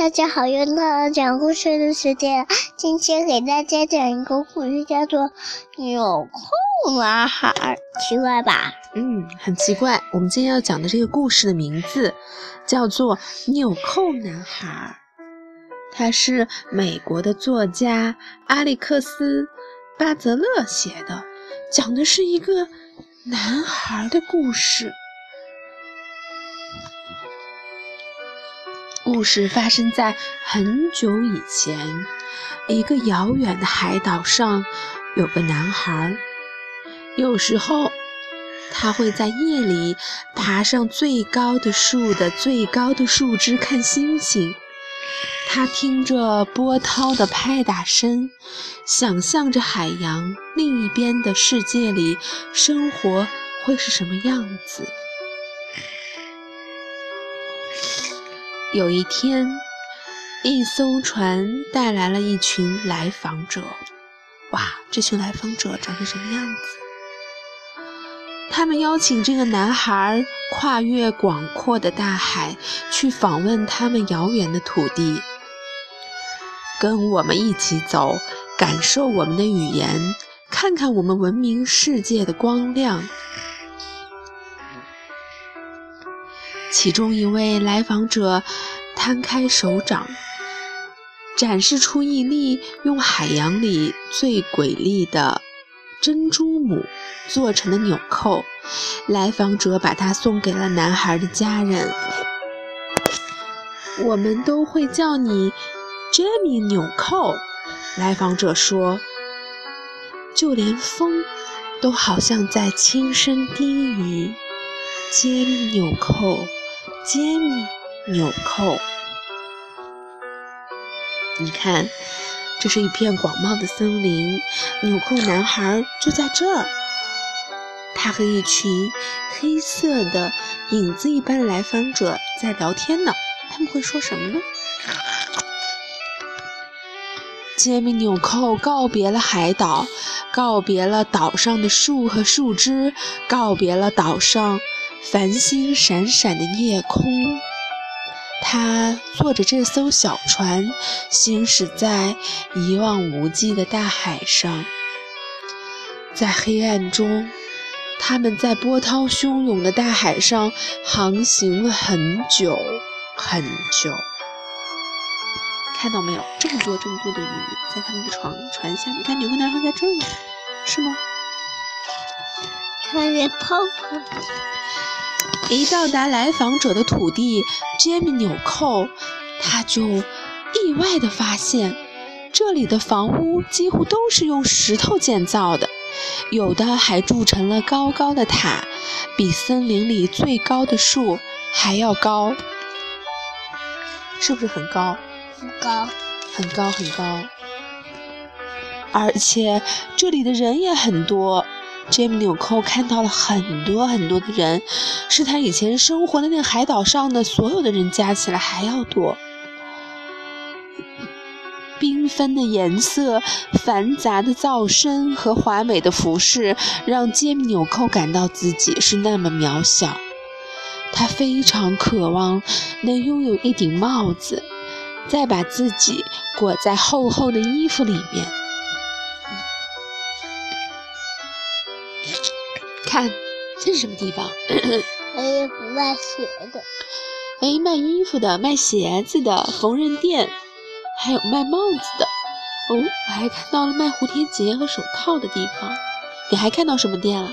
[0.00, 2.46] 大家好，又到了讲故事的时间。
[2.74, 5.24] 今天给大家讲一个故事，叫做
[5.76, 7.52] 《纽扣男孩》。
[8.08, 8.72] 奇怪吧？
[8.94, 10.02] 嗯，很奇怪。
[10.14, 12.14] 我们今天要讲的这个故事的名字
[12.64, 13.14] 叫做
[13.52, 14.96] 《纽扣男孩》，
[15.94, 19.42] 他是美国的作家阿历克斯·
[19.98, 21.22] 巴泽勒写的，
[21.70, 22.66] 讲的是一个
[23.24, 24.94] 男孩的故事。
[29.02, 30.14] 故事发生在
[30.44, 32.06] 很久以前，
[32.68, 34.64] 一个遥远的海岛上，
[35.16, 36.14] 有个男孩。
[37.16, 37.90] 有时候，
[38.70, 39.96] 他会在夜里
[40.36, 44.54] 爬上最高的树的最高的树枝看星星。
[45.48, 48.30] 他听着波涛的拍打声，
[48.86, 52.18] 想象着海洋另一边的世界里
[52.52, 53.26] 生活
[53.64, 54.86] 会是什么样子。
[58.72, 59.48] 有一天，
[60.44, 63.62] 一艘船带来了一群来访者。
[64.52, 64.60] 哇，
[64.92, 66.60] 这群来访者长成什么样子？
[68.48, 72.56] 他们邀请这个男孩跨越广阔的大海，
[72.92, 75.20] 去访问他们遥远的土地。
[76.78, 78.16] 跟我们一起走，
[78.56, 80.14] 感受我们的语言，
[80.48, 83.02] 看看我们文明世界的光亮。
[86.70, 88.42] 其中一位来访者
[88.94, 90.06] 摊开手掌，
[91.36, 95.42] 展示出一粒用海洋里最瑰丽的
[96.00, 96.84] 珍珠母
[97.28, 98.44] 做成的纽扣。
[99.08, 101.92] 来访者把它送给了男孩的家人。
[104.04, 105.52] 我们都会叫你
[106.12, 107.34] 杰米纽扣。
[107.96, 109.00] 来访者说，
[110.34, 111.24] 就连风
[111.80, 114.32] 都好像在轻声低语
[115.10, 116.46] ：“杰米纽扣。”
[117.02, 117.66] 杰米
[118.08, 118.78] 纽扣，
[121.38, 121.88] 你看，
[122.60, 124.38] 这是一片广袤的森林，
[124.82, 126.68] 纽扣男孩就在这儿。
[127.94, 128.92] 他和一群
[129.38, 130.30] 黑色的
[130.72, 133.14] 影子一般的来访者在聊天呢。
[133.50, 134.38] 他们会说什么呢？
[137.56, 139.86] 杰米纽扣告别了海岛，
[140.32, 142.92] 告别了岛上的树和树枝，
[143.26, 144.60] 告别了岛上。
[145.02, 147.40] 繁星闪闪的夜空，
[148.42, 150.70] 他坐着这艘小船，
[151.08, 152.14] 行驶在
[152.54, 154.64] 一望无际的大海上。
[156.14, 157.28] 在黑暗中，
[157.98, 160.52] 他们在波涛汹涌的大海上
[160.84, 162.58] 航行了很久
[163.16, 163.42] 很
[163.82, 163.92] 久。
[165.76, 166.22] 看到没有？
[166.38, 167.24] 这么多这么多的鱼
[167.74, 169.02] 在他们的船船下面。
[169.02, 170.04] 看，纽扣男孩在这儿呢，
[170.66, 170.94] 是吗？
[172.92, 173.96] 看见泡泡。
[175.48, 177.44] 一到达来访者的土地，
[177.78, 178.88] 杰米纽扣，
[179.42, 181.76] 他就意外地发现，
[182.32, 185.68] 这里的房屋几乎都是用石头建造的，
[186.30, 188.64] 有的还筑成了高高的塔，
[189.16, 191.18] 比森林里最高的树
[191.52, 192.34] 还要高，
[194.20, 194.96] 是不是很高？
[195.38, 195.88] 很高，
[196.34, 197.20] 很高，很高。
[198.92, 199.62] 而且
[199.96, 201.46] 这里的人也很多。
[201.90, 204.62] 杰米纽扣看到了很多很多的人，
[205.08, 209.16] 是他以前生活的那个海岛上的所有的人加起来还要多。
[211.80, 219.96] 缤纷的颜色、繁杂的噪声和华美的服饰，让杰米纽扣感到自己是那么渺小。
[220.92, 222.42] 他非常渴望
[222.82, 224.42] 能拥有一顶帽子，
[225.08, 226.04] 再把自己
[226.38, 228.39] 裹在厚厚的衣服里面。
[232.86, 233.10] 看，
[233.60, 234.26] 这是什么地方？
[235.16, 236.62] 哎，卖鞋的。
[237.40, 240.28] 哎，卖衣服的，卖鞋子的，缝纫店，
[240.98, 242.06] 还有卖帽子的。
[242.70, 245.74] 哦，我还看到了卖蝴蝶结和手套的地方。
[246.30, 247.32] 你还看到什么店了？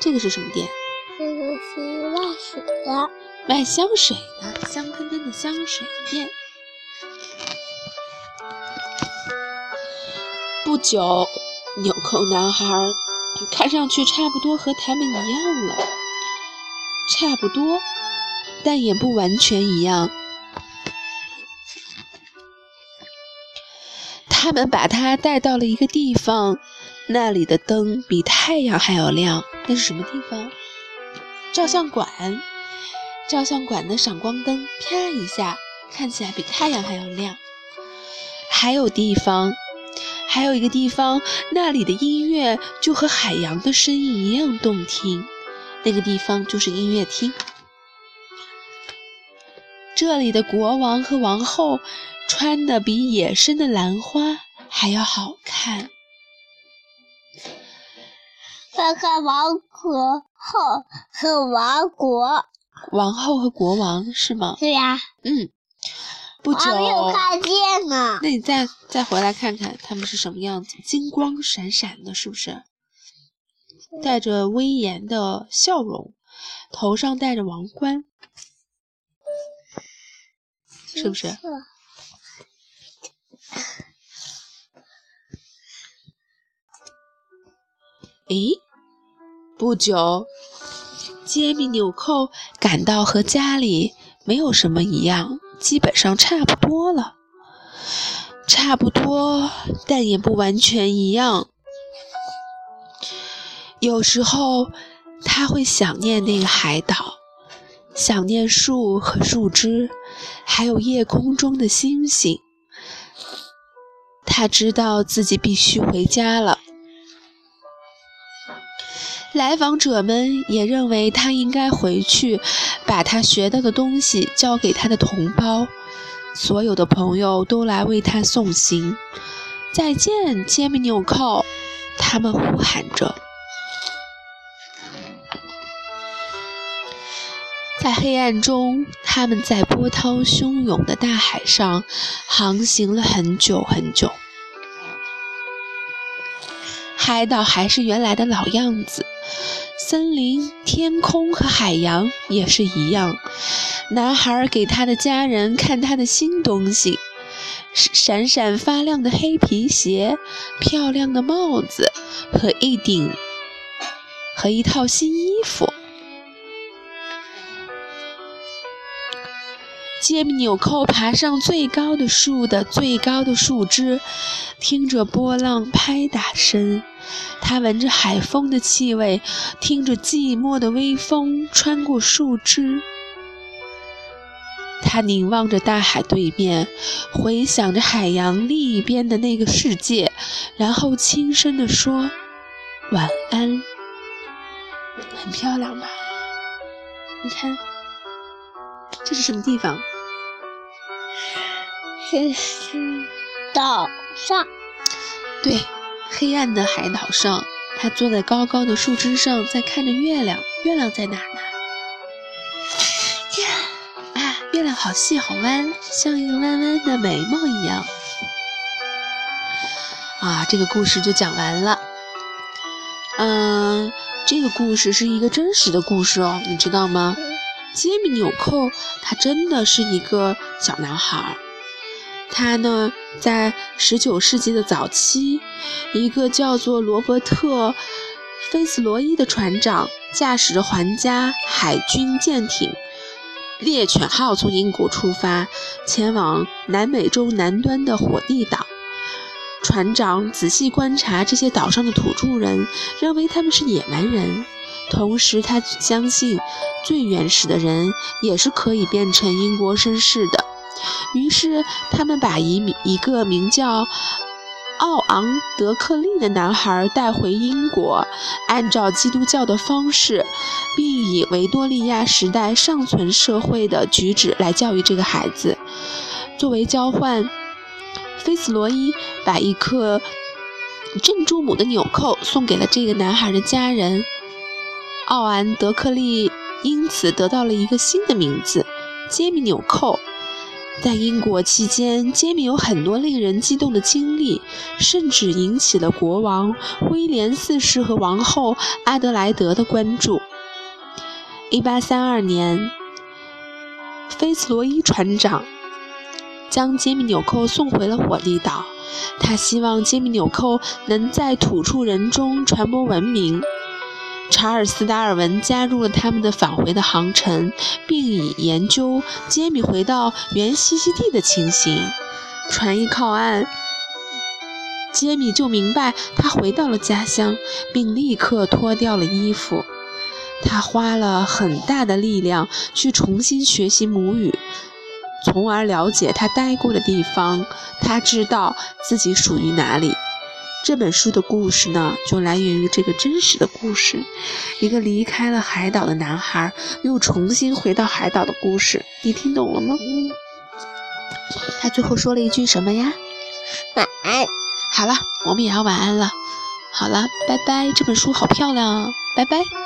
[0.00, 0.68] 这个是什么店？
[1.18, 3.10] 这个是卖水的，
[3.46, 6.28] 卖香水的，香喷喷的香水店。
[10.64, 11.26] 不久，
[11.82, 12.66] 纽扣男孩。
[13.50, 15.76] 看上去差不多和他们一样了，
[17.10, 17.80] 差不多，
[18.64, 20.10] 但也不完全一样。
[24.28, 26.58] 他们把他带到了一个地方，
[27.08, 29.42] 那里的灯比太阳还要亮。
[29.66, 30.50] 那是什么地方？
[31.52, 32.08] 照相馆。
[33.28, 35.58] 照相馆的闪光灯啪一下，
[35.92, 37.36] 看起来比太阳还要亮。
[38.50, 39.52] 还有地方。
[40.28, 41.20] 还有一个地方，
[41.52, 45.26] 那里的音乐就和海洋的声音一样动听。
[45.84, 47.32] 那个地方就是音乐厅。
[49.94, 51.80] 这里的国王和王后
[52.28, 55.88] 穿的比野生的兰花还要好看。
[58.74, 62.44] 看看王国后和王国，
[62.92, 64.56] 王后和国王是吗？
[64.60, 64.98] 对呀。
[65.22, 65.48] 嗯。
[66.46, 68.20] 不久，没有看见呢。
[68.22, 72.62] 那你再再回来看看他们是什么样子，金光闪闪的，是不是？
[74.00, 76.14] 带着威严的笑容，
[76.70, 78.04] 头上戴着王冠，
[80.94, 81.36] 是不是？
[88.28, 88.50] 诶，
[89.58, 90.26] 不久，
[91.24, 93.94] 杰米纽扣感到和家里
[94.24, 95.40] 没有什么一样。
[95.58, 97.14] 基本上差不多了，
[98.46, 99.50] 差不多，
[99.86, 101.48] 但也不完全一样。
[103.80, 104.70] 有时候
[105.24, 107.14] 他会想念那个海岛，
[107.94, 109.90] 想念树和树枝，
[110.44, 112.40] 还有夜空中的星星。
[114.24, 116.58] 他知道自己必须回家了。
[119.36, 122.40] 来访者们也认为他应该回去，
[122.86, 125.68] 把他学到的东西交给他的同胞。
[126.34, 128.96] 所有的朋友都来为他送行。
[129.72, 131.44] 再见，杰米纽扣！
[131.98, 133.14] 他们呼喊着。
[137.78, 141.84] 在黑暗中，他们在波涛汹涌的大海上
[142.26, 144.10] 航行了很久很久。
[146.96, 149.04] 海岛还是原来的老样子。
[149.78, 153.18] 森林、天空和海洋也是一样。
[153.90, 156.98] 男孩给他的家人看他的新东西：
[157.72, 160.18] 闪闪发亮的黑皮鞋、
[160.58, 161.92] 漂亮的帽子
[162.32, 163.12] 和一顶
[164.34, 165.72] 和一套新衣服。
[170.00, 174.00] 杰米纽扣爬上最高的树的最高的树枝，
[174.60, 176.82] 听着波浪拍打声。
[177.40, 179.20] 他闻着海风的气味，
[179.60, 182.82] 听着寂寞的微风穿过树枝。
[184.82, 186.68] 他凝望着大海对面，
[187.12, 190.12] 回想着海洋另一边的那个世界，
[190.56, 192.10] 然后轻声地说
[192.92, 193.62] ：“晚安。”
[195.16, 195.86] 很漂亮吧？
[197.24, 197.56] 你看，
[199.04, 199.78] 这是什么地方？
[202.10, 203.04] 这是
[203.52, 204.46] 岛上。
[205.42, 205.60] 对。
[206.10, 207.44] 黑暗的海岛上，
[207.78, 210.38] 他坐在高高的树枝上，在看着月亮。
[210.64, 211.40] 月亮在哪儿呢？
[214.14, 217.84] 啊，月亮好细好弯，像一个弯弯的眉毛一样。
[220.20, 221.80] 啊，这个故事就讲完了。
[223.18, 223.92] 嗯，
[224.26, 227.16] 这个故事是一个真实的故事哦，你知道吗？
[227.74, 228.70] 杰米纽扣
[229.02, 231.36] 他真的是一个小男孩。
[232.30, 235.40] 他呢，在十九世纪的早期，
[235.94, 237.70] 一个叫做罗伯特·
[238.50, 242.72] 菲斯罗伊的船长驾驶着皇家海军舰艇
[243.60, 245.48] “猎犬号”从英国出发，
[245.86, 248.66] 前往南美洲南端的火地岛。
[249.62, 252.68] 船长仔细观察这些岛上的土著人，
[253.00, 254.44] 认为他们是野蛮人，
[254.90, 256.38] 同时他相信
[256.84, 257.90] 最原始的人
[258.22, 260.44] 也是可以变成英国绅士的。
[261.14, 263.86] 于是，他们把一名一个名叫
[264.78, 265.24] 奥昂
[265.56, 268.06] 德克利的男孩带回英国，
[268.48, 270.26] 按照基督教的方式，
[270.76, 275.56] 并以维多利亚时代尚存社会的举止来教育这个孩子。
[276.38, 277.30] 作为交换，
[278.18, 278.92] 菲茨罗伊
[279.24, 280.02] 把一颗
[281.02, 284.04] 珍珠母的纽扣送给了这个男孩的家人。
[285.06, 286.30] 奥安德克利
[286.62, 288.66] 因此得到了一个新的名字——
[289.08, 289.98] 杰米纽扣。
[290.82, 294.40] 在英国期间，杰米有很多令人激动的经历，
[294.78, 296.54] 甚至引起了国王
[296.90, 300.20] 威廉四世和王后阿德莱德的关注。
[301.50, 302.70] 1832年，
[304.10, 305.44] 菲茨罗伊船长
[306.50, 308.64] 将杰米纽扣送回了火力岛，
[309.18, 313.42] 他希望杰米纽扣能在土著人中传播文明。
[314.30, 317.52] 查尔斯·达尔文加入了他们的返回的航程，
[317.86, 321.90] 并以研究杰米回到原栖息地的情形。
[322.50, 323.46] 船一靠岸，
[324.92, 327.34] 杰米就明白他回到了家乡，
[327.72, 329.64] 并立刻脱掉了衣服。
[330.42, 334.38] 他花了很大的力量去重新学习母语，
[335.24, 337.46] 从而了解他待过的地方。
[337.80, 338.54] 他知道
[338.86, 339.94] 自己属于哪里。
[340.66, 344.02] 这本书的故事呢，就来源于这个真实的故事，
[344.58, 348.84] 一个离开了海岛的男孩又重新回到海岛的故事。
[349.02, 349.76] 你听懂了吗？
[351.60, 352.92] 他最后说了一句什么呀？
[353.76, 354.26] 晚安。
[354.72, 356.10] 好了，我们也要晚安了。
[356.72, 357.70] 好了，拜拜。
[357.76, 359.65] 这本书好漂亮啊，拜拜。